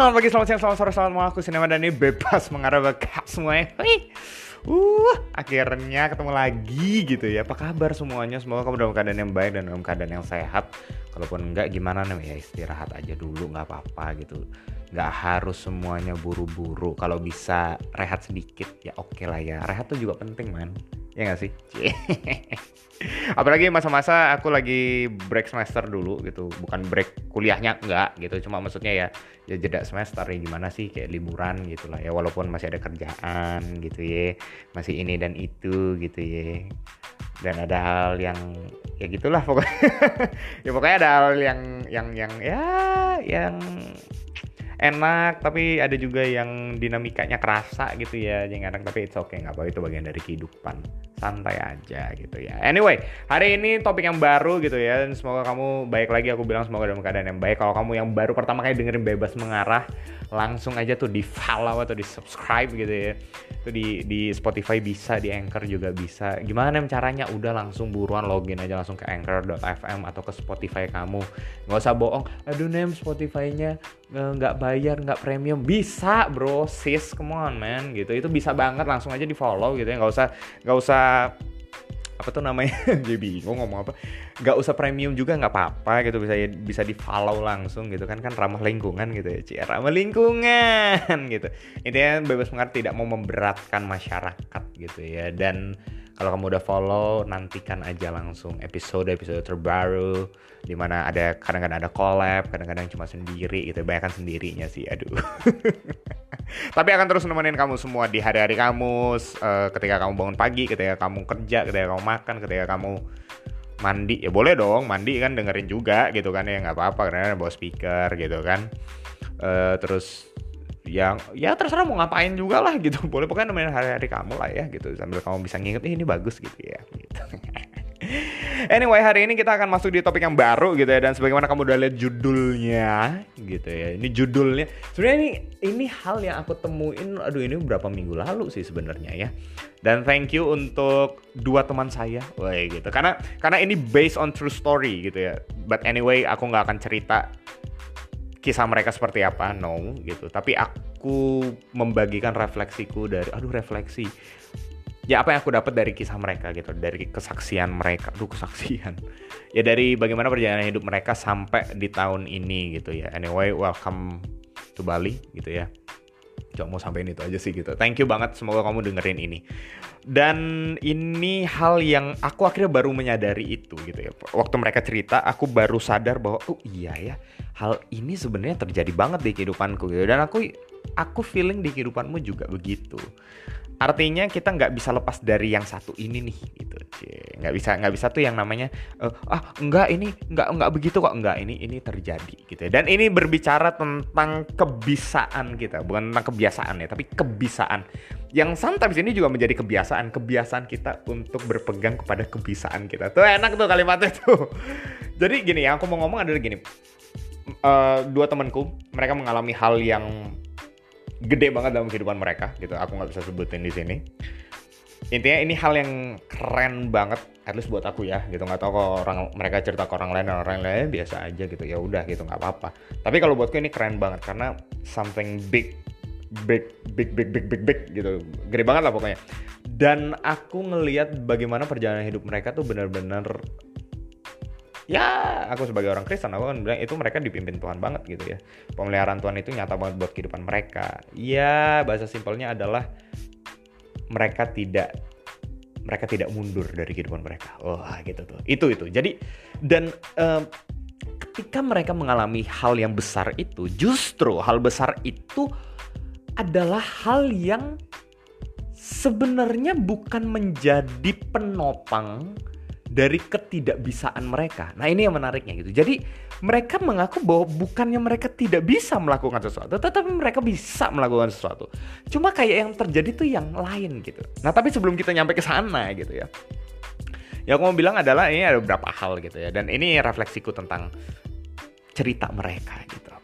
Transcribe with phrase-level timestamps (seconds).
[0.00, 1.28] Selamat pagi, selamat siang, selamat sore, selamat malam.
[1.28, 3.68] Aku Sinema dan ini bebas mengarah ke semuanya.
[3.84, 4.08] Hei.
[4.64, 7.44] Uh, akhirnya ketemu lagi gitu ya.
[7.44, 8.40] Apa kabar semuanya?
[8.40, 10.72] Semoga kamu dalam keadaan yang baik dan dalam keadaan yang sehat.
[11.12, 14.40] Kalaupun enggak gimana nih ya istirahat aja dulu nggak apa-apa gitu.
[14.90, 16.98] Nggak harus semuanya buru-buru.
[16.98, 18.66] Kalau bisa rehat sedikit.
[18.82, 19.62] Ya oke lah ya.
[19.62, 20.70] Rehat tuh juga penting man.
[21.14, 21.50] Ya nggak sih?
[23.40, 26.50] apalagi masa-masa aku lagi break semester dulu gitu.
[26.66, 28.50] Bukan break kuliahnya enggak gitu.
[28.50, 29.06] Cuma maksudnya ya
[29.46, 30.90] ya jeda semester ya gimana sih?
[30.90, 32.10] Kayak liburan gitu lah ya.
[32.10, 34.34] Walaupun masih ada kerjaan gitu ya.
[34.74, 36.66] Masih ini dan itu gitu ya.
[37.40, 38.38] Dan ada hal yang
[39.00, 39.76] ya gitulah pokoknya.
[40.66, 42.62] Ya pokoknya ada hal yang yang yang ya
[43.24, 43.54] yang
[44.80, 49.52] enak tapi ada juga yang dinamikanya kerasa gitu ya jangan enak tapi it's okay nggak
[49.52, 50.80] apa itu bagian dari kehidupan.
[51.20, 52.56] Santai aja gitu ya.
[52.64, 52.96] Anyway
[53.28, 56.88] hari ini topik yang baru gitu ya dan semoga kamu baik lagi aku bilang semoga
[56.88, 57.60] dalam keadaan yang baik.
[57.60, 59.84] Kalau kamu yang baru pertama kali dengerin bebas mengarah
[60.32, 63.12] langsung aja tuh di follow atau di subscribe gitu ya.
[63.60, 66.40] Itu di di Spotify bisa di Anchor juga bisa.
[66.40, 67.28] Gimana caranya?
[67.28, 71.20] Udah langsung buruan login aja langsung ke anchor.fm atau ke Spotify kamu.
[71.68, 72.24] Nggak usah bohong.
[72.48, 73.76] Aduh nem Spotify-nya
[74.10, 75.62] nggak bayar nggak premium.
[75.62, 76.66] Bisa bro.
[76.66, 77.94] Sis come on man.
[77.94, 78.10] Gitu.
[78.10, 78.84] Itu bisa banget.
[78.84, 79.96] Langsung aja di follow gitu ya.
[79.96, 80.26] Nggak usah
[80.66, 81.02] nggak usah
[82.20, 82.74] apa tuh namanya?
[83.06, 83.92] Jadi bingung ngomong apa.
[84.42, 86.18] Nggak usah premium juga nggak apa-apa gitu.
[86.20, 88.18] Bisa bisa di follow langsung gitu kan.
[88.18, 91.48] Kan ramah lingkungan gitu ya cie ramah lingkungan gitu.
[91.86, 95.30] Intinya bebas mengerti tidak mau memberatkan masyarakat gitu ya.
[95.30, 95.78] Dan
[96.20, 100.28] kalau kamu udah follow nantikan aja langsung episode episode terbaru
[100.64, 105.16] di mana ada kadang-kadang ada collab kadang-kadang cuma sendiri gitu kan sendirinya sih aduh
[106.50, 110.98] Tapi akan terus nemenin kamu semua di hari-hari kamu, uh, ketika kamu bangun pagi, ketika
[110.98, 112.92] kamu kerja, ketika kamu makan, ketika kamu
[113.80, 114.16] mandi.
[114.18, 118.10] Ya boleh dong, mandi kan dengerin juga gitu kan ya nggak apa-apa karena bawa speaker
[118.18, 118.66] gitu kan.
[119.40, 120.30] Uh, terus
[120.90, 124.64] yang ya terserah mau ngapain juga lah gitu boleh pokoknya nemenin hari-hari kamu lah ya
[124.74, 127.22] gitu sambil kamu bisa nginget ini bagus gitu ya gitu.
[128.68, 131.64] Anyway, hari ini kita akan masuk di topik yang baru gitu ya dan sebagaimana kamu
[131.64, 133.88] udah lihat judulnya gitu ya.
[133.96, 135.30] Ini judulnya sebenarnya ini
[135.64, 139.28] ini hal yang aku temuin aduh ini berapa minggu lalu sih sebenarnya ya.
[139.80, 142.20] Dan thank you untuk dua teman saya.
[142.36, 142.84] Wah gitu.
[142.92, 145.34] Karena karena ini based on true story gitu ya.
[145.64, 147.32] But anyway, aku nggak akan cerita
[148.40, 150.28] kisah mereka seperti apa, no gitu.
[150.28, 154.04] Tapi aku membagikan refleksiku dari aduh refleksi
[155.10, 158.14] ya apa yang aku dapat dari kisah mereka gitu dari kesaksian mereka.
[158.14, 158.94] Tuh kesaksian.
[159.50, 163.10] Ya dari bagaimana perjalanan hidup mereka sampai di tahun ini gitu ya.
[163.10, 164.22] Anyway welcome
[164.78, 165.66] to Bali gitu ya.
[166.54, 167.74] Cuma mau sampein itu aja sih gitu.
[167.74, 169.42] Thank you banget semoga kamu dengerin ini.
[170.06, 170.38] Dan
[170.86, 174.14] ini hal yang aku akhirnya baru menyadari itu gitu ya.
[174.30, 177.14] Waktu mereka cerita aku baru sadar bahwa oh iya ya
[177.58, 180.06] hal ini sebenarnya terjadi banget di kehidupanku gitu.
[180.06, 180.46] Dan aku
[180.96, 182.98] aku feeling di kehidupanmu juga begitu.
[183.80, 186.76] Artinya kita nggak bisa lepas dari yang satu ini nih gitu.
[187.40, 188.68] Nggak bisa nggak bisa tuh yang namanya
[189.00, 191.16] uh, ah enggak ini nggak nggak begitu kok.
[191.16, 196.92] Enggak ini ini terjadi gitu dan ini berbicara tentang kebisaan kita bukan tentang kebiasaan ya
[196.92, 197.88] tapi kebisaan.
[198.36, 203.16] Yang sometimes ini juga menjadi kebiasaan kebiasaan kita untuk berpegang kepada kebisaan kita.
[203.16, 204.52] Tuh enak tuh kalimatnya tuh.
[205.16, 206.60] Jadi gini yang aku mau ngomong adalah gini.
[207.64, 210.36] Uh, dua temanku mereka mengalami hal yang
[211.20, 212.72] gede banget dalam kehidupan mereka gitu.
[212.76, 213.96] Aku nggak bisa sebutin di sini.
[215.10, 215.92] Intinya ini hal yang
[216.28, 218.44] keren banget at least buat aku ya gitu.
[218.46, 221.64] Nggak tahu kalau orang mereka cerita ke orang lain dan orang lain biasa aja gitu.
[221.66, 222.22] Ya udah gitu.
[222.24, 222.68] Nggak apa-apa.
[223.02, 224.54] Tapi kalau buatku ini keren banget karena
[224.86, 225.76] something big
[226.46, 228.22] big big big big big big gitu.
[228.48, 229.18] Gede banget lah pokoknya.
[229.66, 233.24] Dan aku ngelihat bagaimana perjalanan hidup mereka tuh benar-benar
[234.90, 235.46] ya.
[235.54, 238.38] Aku sebagai orang Kristen aku kan bilang itu mereka dipimpin Tuhan banget gitu ya.
[238.74, 240.98] Pemeliharaan Tuhan itu nyata banget buat kehidupan mereka.
[241.14, 242.90] Ya bahasa simpelnya adalah
[244.10, 244.98] mereka tidak
[245.86, 247.54] mereka tidak mundur dari kehidupan mereka.
[247.62, 248.42] Wah gitu tuh.
[248.50, 248.90] Itu itu.
[248.90, 249.14] Jadi
[249.62, 250.42] dan um,
[251.30, 255.46] ketika mereka mengalami hal yang besar itu justru hal besar itu
[256.34, 257.78] adalah hal yang
[258.74, 262.32] sebenarnya bukan menjadi penopang
[262.90, 264.74] dari ketidakbisaan mereka.
[264.74, 265.70] Nah ini yang menariknya gitu.
[265.70, 266.02] Jadi
[266.42, 271.70] mereka mengaku bahwa bukannya mereka tidak bisa melakukan sesuatu, tetapi mereka bisa melakukan sesuatu.
[272.10, 274.18] Cuma kayak yang terjadi tuh yang lain gitu.
[274.42, 276.26] Nah tapi sebelum kita nyampe ke sana gitu ya,
[277.46, 279.54] ya aku mau bilang adalah ini ada beberapa hal gitu ya.
[279.54, 280.90] Dan ini refleksiku tentang
[281.94, 283.14] cerita mereka gitu.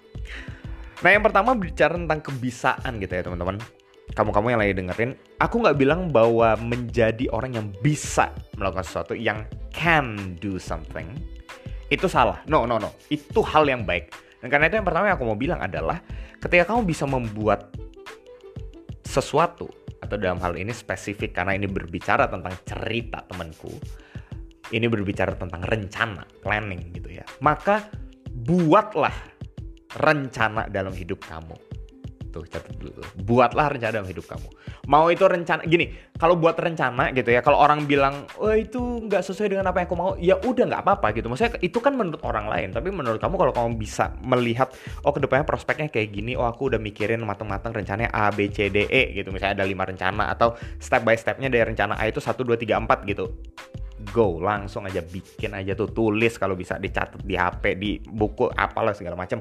[1.03, 3.59] Nah yang pertama bicara tentang kebisaan gitu ya teman-teman
[4.17, 9.45] kamu-kamu yang lagi dengerin, aku nggak bilang bahwa menjadi orang yang bisa melakukan sesuatu, yang
[9.77, 11.05] can do something,
[11.93, 12.41] itu salah.
[12.49, 12.97] No, no, no.
[13.13, 14.11] Itu hal yang baik.
[14.41, 16.01] Dan karena itu yang pertama yang aku mau bilang adalah
[16.41, 17.77] ketika kamu bisa membuat
[19.05, 19.69] sesuatu
[20.03, 23.73] atau dalam hal ini spesifik karena ini berbicara tentang cerita temanku
[24.71, 27.91] ini berbicara tentang rencana planning gitu ya maka
[28.47, 29.15] buatlah
[29.99, 31.57] rencana dalam hidup kamu
[32.37, 33.01] tuh catat dulu.
[33.25, 34.49] Buatlah rencana dalam hidup kamu.
[34.93, 35.89] Mau itu rencana gini
[36.21, 38.79] kalau buat rencana gitu ya kalau orang bilang oh itu
[39.09, 41.33] nggak sesuai dengan apa yang aku mau ya udah nggak apa-apa gitu.
[41.33, 44.69] Maksudnya itu kan menurut orang lain tapi menurut kamu kalau kamu bisa melihat
[45.03, 48.69] oh ke depannya prospeknya kayak gini oh aku udah mikirin matang-matang rencananya A B C
[48.69, 49.33] D E gitu.
[49.33, 52.77] Misalnya ada lima rencana atau step by stepnya dari rencana A itu satu dua tiga
[52.77, 53.33] empat gitu.
[54.13, 58.93] Go langsung aja bikin aja tuh tulis kalau bisa dicatat di HP di buku apalah
[58.93, 59.41] segala macam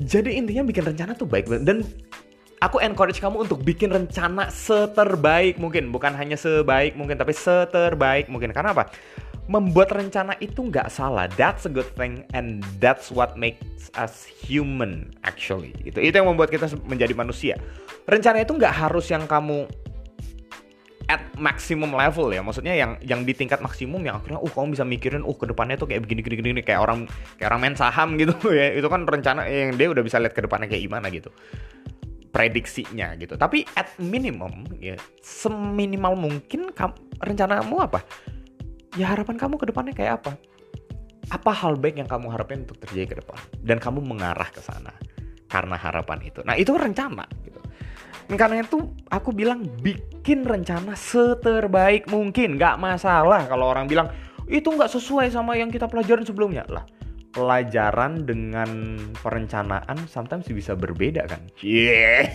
[0.00, 1.52] jadi intinya bikin rencana tuh baik.
[1.60, 1.84] Dan
[2.64, 5.92] aku encourage kamu untuk bikin rencana seterbaik mungkin.
[5.92, 8.52] Bukan hanya sebaik mungkin tapi seterbaik mungkin.
[8.56, 8.88] Karena apa?
[9.50, 11.26] Membuat rencana itu nggak salah.
[11.36, 15.76] That's a good thing and that's what makes us human actually.
[15.82, 17.54] Itu itu yang membuat kita menjadi manusia.
[18.08, 19.66] Rencana itu nggak harus yang kamu
[21.10, 22.38] at maximum level ya.
[22.38, 25.74] Maksudnya yang yang di tingkat maksimum yang akhirnya uh kamu bisa mikirin uh ke depannya
[25.74, 28.70] tuh kayak begini gini gini kayak orang kayak orang main saham gitu ya.
[28.78, 31.34] Itu kan rencana yang dia udah bisa lihat ke depannya kayak gimana gitu.
[32.30, 33.34] Prediksinya gitu.
[33.34, 38.06] Tapi at minimum ya seminimal mungkin kamu, rencanamu apa?
[38.94, 40.32] Ya harapan kamu ke depannya kayak apa?
[41.30, 43.38] Apa hal baik yang kamu harapin untuk terjadi ke depan?
[43.58, 44.94] Dan kamu mengarah ke sana
[45.50, 46.46] karena harapan itu.
[46.46, 47.26] Nah itu rencana
[48.38, 53.46] karena itu aku bilang bikin rencana seterbaik mungkin nggak masalah.
[53.50, 54.10] Kalau orang bilang
[54.46, 56.66] itu nggak sesuai sama yang kita pelajarin sebelumnya.
[56.70, 56.84] Lah
[57.30, 61.38] pelajaran dengan perencanaan sometimes bisa berbeda kan?
[61.62, 62.26] Yeah.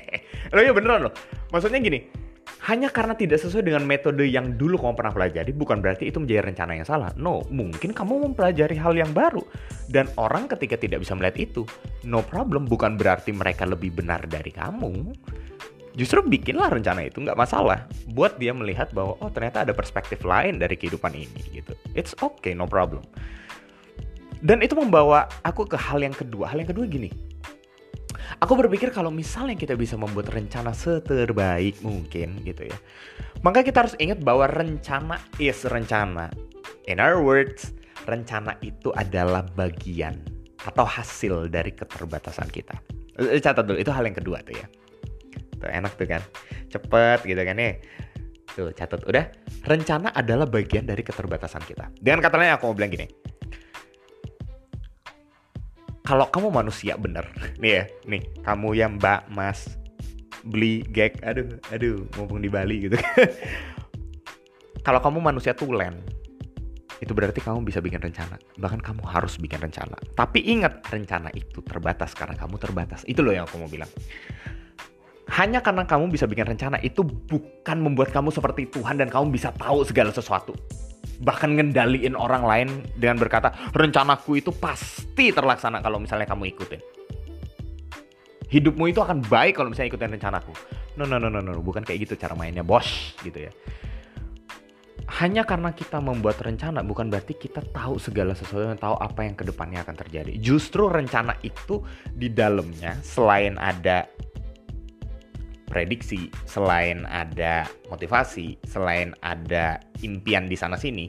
[0.54, 1.14] loh ya beneran loh.
[1.50, 2.23] Maksudnya gini
[2.64, 6.48] hanya karena tidak sesuai dengan metode yang dulu kamu pernah pelajari bukan berarti itu menjadi
[6.48, 7.12] rencana yang salah.
[7.12, 9.44] No, mungkin kamu mempelajari hal yang baru.
[9.92, 11.68] Dan orang ketika tidak bisa melihat itu,
[12.08, 15.12] no problem bukan berarti mereka lebih benar dari kamu.
[15.92, 17.84] Justru bikinlah rencana itu nggak masalah.
[18.16, 21.76] Buat dia melihat bahwa oh ternyata ada perspektif lain dari kehidupan ini gitu.
[21.92, 23.04] It's okay no problem.
[24.40, 26.48] Dan itu membawa aku ke hal yang kedua.
[26.48, 27.33] Hal yang kedua gini
[28.40, 32.76] aku berpikir kalau misalnya kita bisa membuat rencana seterbaik mungkin gitu ya.
[33.44, 36.32] Maka kita harus ingat bahwa rencana is rencana.
[36.88, 37.72] In other words
[38.04, 40.20] rencana itu adalah bagian
[40.64, 42.76] atau hasil dari keterbatasan kita.
[43.20, 44.66] Eh, catat dulu itu hal yang kedua tuh ya.
[45.60, 46.22] Tuh enak tuh kan?
[46.68, 47.80] Cepet gitu kan nih
[48.54, 49.24] tuh catat udah.
[49.66, 51.90] Rencana adalah bagian dari keterbatasan kita.
[51.98, 53.23] Dengan kata lain aku mau bilang gini
[56.04, 57.24] kalau kamu manusia bener.
[57.56, 59.80] Nih ya nih kamu yang mbak mas
[60.44, 61.16] beli gag.
[61.24, 63.00] Aduh aduh mumpung di Bali gitu
[64.84, 65.96] kalau kamu manusia tulen
[67.00, 68.36] itu berarti kamu bisa bikin rencana.
[68.60, 69.96] Bahkan kamu harus bikin rencana.
[70.12, 73.00] Tapi ingat rencana itu terbatas karena kamu terbatas.
[73.08, 73.88] Itu loh yang aku mau bilang.
[75.32, 79.50] Hanya karena kamu bisa bikin rencana itu bukan membuat kamu seperti Tuhan dan kamu bisa
[79.56, 80.52] tahu segala sesuatu.
[81.24, 86.80] Bahkan ngendaliin orang lain dengan berkata, rencanaku itu pasti terlaksana kalau misalnya kamu ikutin.
[88.52, 90.52] Hidupmu itu akan baik kalau misalnya ikutin rencanaku.
[90.94, 93.52] No, no, no, no, no, bukan kayak gitu cara mainnya, bos, gitu ya.
[95.20, 99.36] Hanya karena kita membuat rencana bukan berarti kita tahu segala sesuatu dan tahu apa yang
[99.36, 100.32] ke depannya akan terjadi.
[100.40, 104.08] Justru rencana itu di dalamnya selain ada
[105.66, 111.08] prediksi, selain ada motivasi, selain ada impian di sana sini,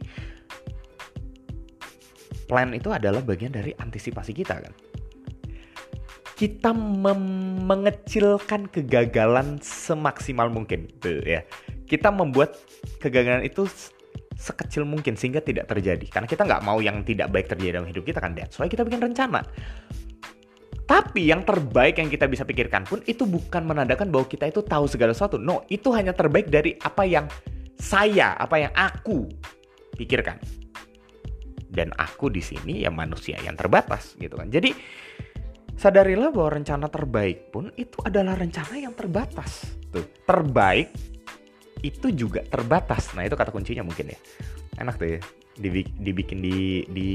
[2.46, 4.74] plan itu adalah bagian dari antisipasi kita kan.
[6.36, 11.48] Kita mengecilkan kegagalan semaksimal mungkin, tuh ya.
[11.88, 12.60] Kita membuat
[13.00, 13.64] kegagalan itu
[14.36, 16.04] sekecil mungkin sehingga tidak terjadi.
[16.12, 18.36] Karena kita nggak mau yang tidak baik terjadi dalam hidup kita kan.
[18.36, 19.48] Why kita bikin rencana.
[20.86, 24.86] Tapi yang terbaik yang kita bisa pikirkan pun itu bukan menandakan bahwa kita itu tahu
[24.86, 25.42] segala sesuatu.
[25.42, 27.26] No, itu hanya terbaik dari apa yang
[27.74, 29.26] saya, apa yang aku
[29.98, 30.38] pikirkan.
[31.66, 34.48] Dan aku di sini ya manusia yang terbatas gitu kan.
[34.54, 34.78] Jadi
[35.74, 39.66] sadarilah bahwa rencana terbaik pun itu adalah rencana yang terbatas.
[39.90, 40.94] Tuh, terbaik
[41.82, 43.10] itu juga terbatas.
[43.18, 44.20] Nah, itu kata kuncinya mungkin ya.
[44.78, 45.20] Enak tuh ya
[45.56, 47.08] dibikin di di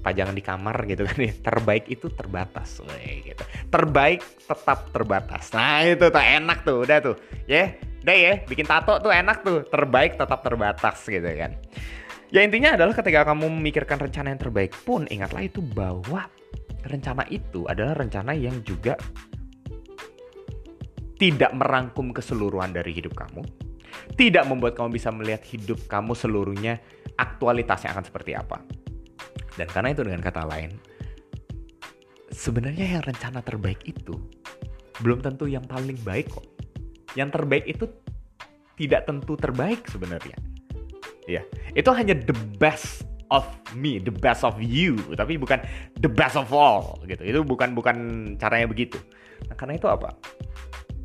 [0.00, 1.32] pajangan di kamar gitu kan ya.
[1.34, 2.78] Terbaik itu terbatas
[3.26, 3.44] gitu.
[3.68, 5.50] Terbaik tetap terbatas.
[5.50, 7.16] Nah itu tuh enak tuh udah tuh.
[7.50, 7.68] Ya yeah,
[8.06, 9.66] udah ya bikin tato tuh enak tuh.
[9.66, 11.58] Terbaik tetap terbatas gitu kan.
[12.28, 16.28] Ya intinya adalah ketika kamu memikirkan rencana yang terbaik pun ingatlah itu bahwa
[16.84, 18.94] rencana itu adalah rencana yang juga
[21.18, 23.42] tidak merangkum keseluruhan dari hidup kamu
[24.14, 26.82] tidak membuat kamu bisa melihat hidup kamu seluruhnya
[27.18, 28.62] aktualitasnya akan seperti apa.
[29.58, 30.70] Dan karena itu dengan kata lain,
[32.30, 34.14] sebenarnya yang rencana terbaik itu
[35.02, 36.46] belum tentu yang paling baik kok.
[37.18, 37.90] Yang terbaik itu
[38.78, 40.38] tidak tentu terbaik sebenarnya.
[41.28, 41.42] Ya,
[41.74, 43.44] itu hanya the best of
[43.76, 45.60] me, the best of you, tapi bukan
[46.00, 47.20] the best of all gitu.
[47.20, 47.96] Itu bukan bukan
[48.40, 48.96] caranya begitu.
[49.50, 50.14] Nah, karena itu apa?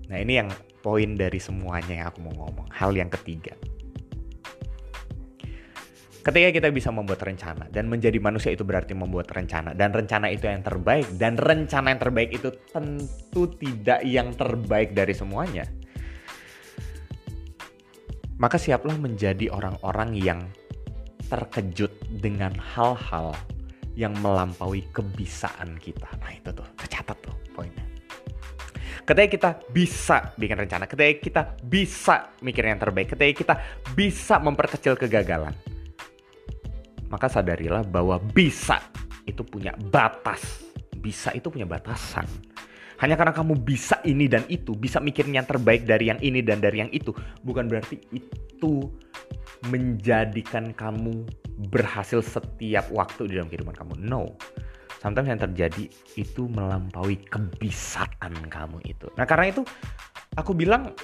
[0.07, 0.49] Nah, ini yang
[0.85, 2.69] poin dari semuanya yang aku mau ngomong.
[2.71, 3.57] Hal yang ketiga.
[6.23, 10.47] Ketika kita bisa membuat rencana dan menjadi manusia itu berarti membuat rencana dan rencana itu
[10.47, 15.67] yang terbaik dan rencana yang terbaik itu tentu tidak yang terbaik dari semuanya.
[18.39, 20.39] Maka siaplah menjadi orang-orang yang
[21.27, 21.91] terkejut
[22.23, 23.35] dengan hal-hal
[23.99, 26.07] yang melampaui kebisaan kita.
[26.23, 27.83] Nah itu tuh, tercatat tuh poinnya.
[29.03, 33.55] Ketika kita bisa bikin rencana, ketika kita bisa mikir yang terbaik, ketika kita
[33.91, 35.51] bisa memperkecil kegagalan,
[37.13, 38.81] maka sadarilah bahwa bisa
[39.29, 40.65] itu punya batas.
[40.97, 42.25] Bisa itu punya batasan.
[42.97, 46.57] Hanya karena kamu bisa ini dan itu, bisa mikirin yang terbaik dari yang ini dan
[46.57, 47.13] dari yang itu,
[47.45, 48.89] bukan berarti itu
[49.69, 51.27] menjadikan kamu
[51.69, 53.93] berhasil setiap waktu di dalam kehidupan kamu.
[54.01, 54.33] No.
[55.03, 59.11] Sometimes yang terjadi itu melampaui kebisaan kamu itu.
[59.19, 59.67] Nah karena itu
[60.39, 60.95] aku bilang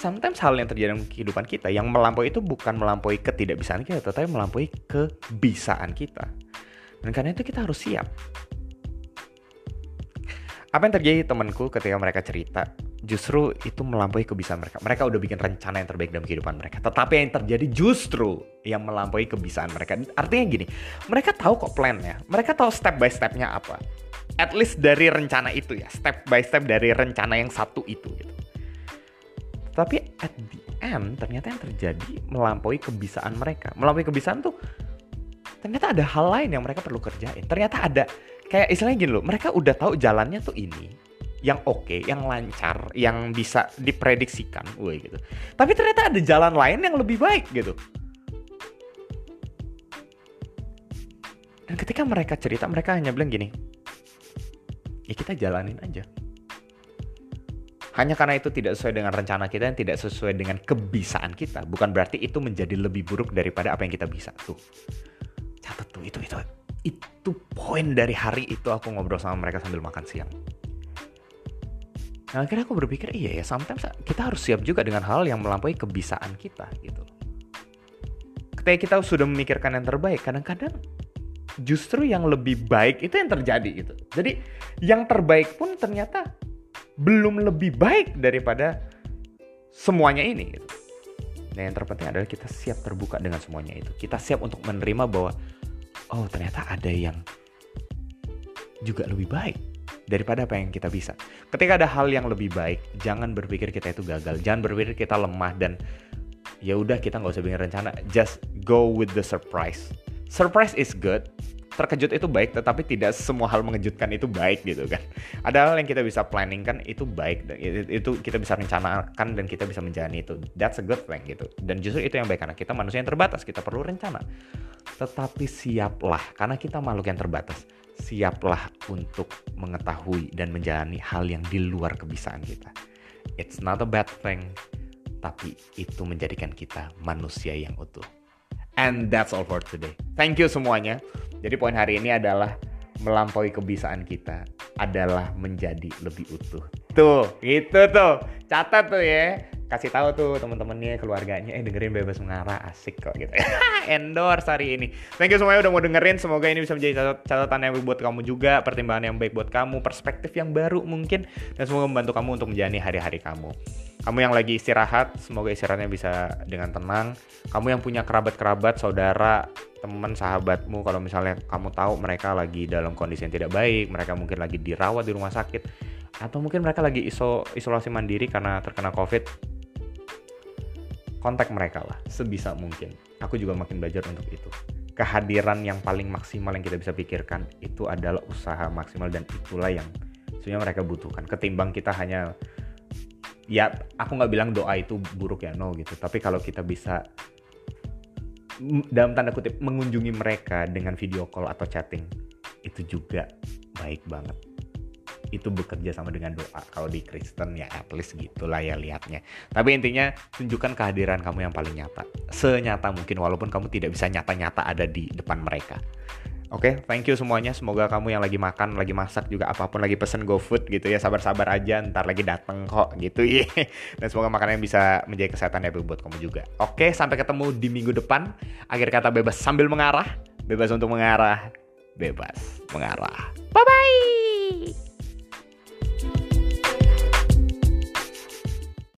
[0.00, 4.32] sometimes hal yang terjadi dalam kehidupan kita yang melampaui itu bukan melampaui ketidakbisaan kita, tetapi
[4.32, 6.24] melampaui kebisaan kita.
[7.04, 8.08] Dan karena itu kita harus siap.
[10.70, 12.62] Apa yang terjadi temanku ketika mereka cerita,
[13.02, 14.78] justru itu melampaui kebisaan mereka.
[14.80, 16.78] Mereka udah bikin rencana yang terbaik dalam kehidupan mereka.
[16.80, 19.98] Tetapi yang terjadi justru yang melampaui kebisaan mereka.
[20.16, 20.66] Artinya gini,
[21.10, 22.22] mereka tahu kok plannya.
[22.30, 23.82] Mereka tahu step by stepnya apa.
[24.38, 28.32] At least dari rencana itu ya, step by step dari rencana yang satu itu gitu.
[29.70, 33.70] Tapi at the end ternyata yang terjadi melampaui kebisaan mereka.
[33.78, 34.58] Melampaui kebisaan tuh
[35.60, 37.44] ternyata ada hal lain yang mereka perlu kerjain.
[37.46, 38.04] Ternyata ada
[38.50, 40.90] kayak istilahnya gini loh, mereka udah tahu jalannya tuh ini
[41.40, 45.16] yang oke, okay, yang lancar, yang bisa diprediksikan, woi gitu.
[45.56, 47.72] Tapi ternyata ada jalan lain yang lebih baik gitu.
[51.64, 53.48] Dan ketika mereka cerita, mereka hanya bilang gini,
[55.06, 56.02] ya kita jalanin aja
[58.00, 61.92] hanya karena itu tidak sesuai dengan rencana kita dan tidak sesuai dengan kebisaan kita, bukan
[61.92, 64.32] berarti itu menjadi lebih buruk daripada apa yang kita bisa.
[64.40, 64.56] Tuh.
[65.60, 66.36] Catat tuh itu itu
[66.80, 70.30] itu poin dari hari itu aku ngobrol sama mereka sambil makan siang.
[72.30, 75.74] Nah, akhirnya aku berpikir, iya ya, sometimes kita harus siap juga dengan hal yang melampaui
[75.74, 77.02] kebisaan kita gitu.
[78.54, 80.72] Ketika kita sudah memikirkan yang terbaik, kadang-kadang
[81.66, 83.92] justru yang lebih baik itu yang terjadi gitu.
[84.14, 84.38] Jadi
[84.80, 86.22] yang terbaik pun ternyata
[87.00, 88.76] belum lebih baik daripada
[89.72, 90.68] semuanya ini gitu.
[91.56, 93.90] Dan yang terpenting adalah kita siap terbuka dengan semuanya itu.
[93.96, 95.32] Kita siap untuk menerima bahwa
[96.12, 97.16] oh ternyata ada yang
[98.84, 99.56] juga lebih baik
[100.06, 101.16] daripada apa yang kita bisa.
[101.48, 105.54] Ketika ada hal yang lebih baik, jangan berpikir kita itu gagal, jangan berpikir kita lemah
[105.56, 105.78] dan
[106.60, 109.94] ya udah kita nggak usah bikin rencana, just go with the surprise.
[110.30, 111.30] Surprise is good,
[111.80, 115.00] terkejut itu baik tetapi tidak semua hal mengejutkan itu baik gitu kan
[115.48, 117.48] ada hal yang kita bisa planning kan itu baik
[117.88, 121.80] itu kita bisa rencanakan dan kita bisa menjalani itu that's a good thing gitu dan
[121.80, 124.20] justru itu yang baik karena kita manusia yang terbatas kita perlu rencana
[125.00, 127.64] tetapi siaplah karena kita makhluk yang terbatas
[128.00, 132.68] siaplah untuk mengetahui dan menjalani hal yang di luar kebisaan kita
[133.40, 134.44] it's not a bad thing
[135.20, 138.04] tapi itu menjadikan kita manusia yang utuh.
[138.80, 139.92] And that's all for today.
[140.16, 141.04] Thank you semuanya.
[141.40, 142.56] Jadi poin hari ini adalah
[143.00, 144.44] melampaui kebisaan kita
[144.76, 146.64] adalah menjadi lebih utuh.
[146.92, 148.20] Tuh, gitu tuh.
[148.48, 149.48] Catat tuh ya.
[149.70, 153.30] Kasih tahu tuh teman-temannya, keluarganya, eh dengerin bebas mengarah, asik kok gitu.
[153.86, 154.90] Endorse hari ini.
[155.14, 156.18] Thank you semuanya udah mau dengerin.
[156.18, 159.78] Semoga ini bisa menjadi catatan yang baik buat kamu juga, pertimbangan yang baik buat kamu,
[159.78, 161.22] perspektif yang baru mungkin,
[161.54, 163.54] dan semoga membantu kamu untuk menjalani hari-hari kamu.
[164.00, 167.12] Kamu yang lagi istirahat, semoga istirahatnya bisa dengan tenang.
[167.52, 169.44] Kamu yang punya kerabat-kerabat, saudara,
[169.80, 174.36] teman sahabatmu kalau misalnya kamu tahu mereka lagi dalam kondisi yang tidak baik mereka mungkin
[174.36, 175.62] lagi dirawat di rumah sakit
[176.20, 179.24] atau mungkin mereka lagi iso, isolasi mandiri karena terkena covid
[181.20, 182.92] kontak mereka lah sebisa mungkin.
[183.20, 184.48] Aku juga makin belajar untuk itu.
[184.96, 189.84] Kehadiran yang paling maksimal yang kita bisa pikirkan itu adalah usaha maksimal dan itulah yang
[190.40, 191.24] sebenarnya mereka butuhkan.
[191.24, 192.36] Ketimbang kita hanya
[193.50, 195.98] ya aku nggak bilang doa itu buruk ya no gitu.
[195.98, 197.02] Tapi kalau kita bisa
[198.94, 202.06] dalam tanda kutip mengunjungi mereka dengan video call atau chatting
[202.62, 203.26] itu juga
[203.82, 204.38] baik banget.
[205.34, 206.62] Itu bekerja sama dengan doa.
[206.70, 209.18] Kalau di Kristen ya at least gitulah ya lihatnya
[209.50, 212.06] tapi intinya tunjukkan kehadiran kamu yang paling nyata.
[212.30, 215.82] Senyata mungkin walaupun kamu tidak bisa nyata-nyata ada di depan mereka
[216.50, 217.54] Oke, okay, thank you semuanya.
[217.54, 220.98] Semoga kamu yang lagi makan, lagi masak juga apa pun lagi pesen GoFood gitu ya,
[220.98, 223.46] sabar-sabar aja, ntar lagi dateng kok gitu ya.
[224.02, 226.42] Dan semoga makanan bisa menjaga kesehatan ya buat kamu juga.
[226.58, 228.34] Oke, okay, sampai ketemu di minggu depan.
[228.66, 231.54] Akhir kata bebas sambil mengarah, bebas untuk mengarah,
[231.94, 233.30] bebas mengarah.
[233.54, 234.89] Bye bye.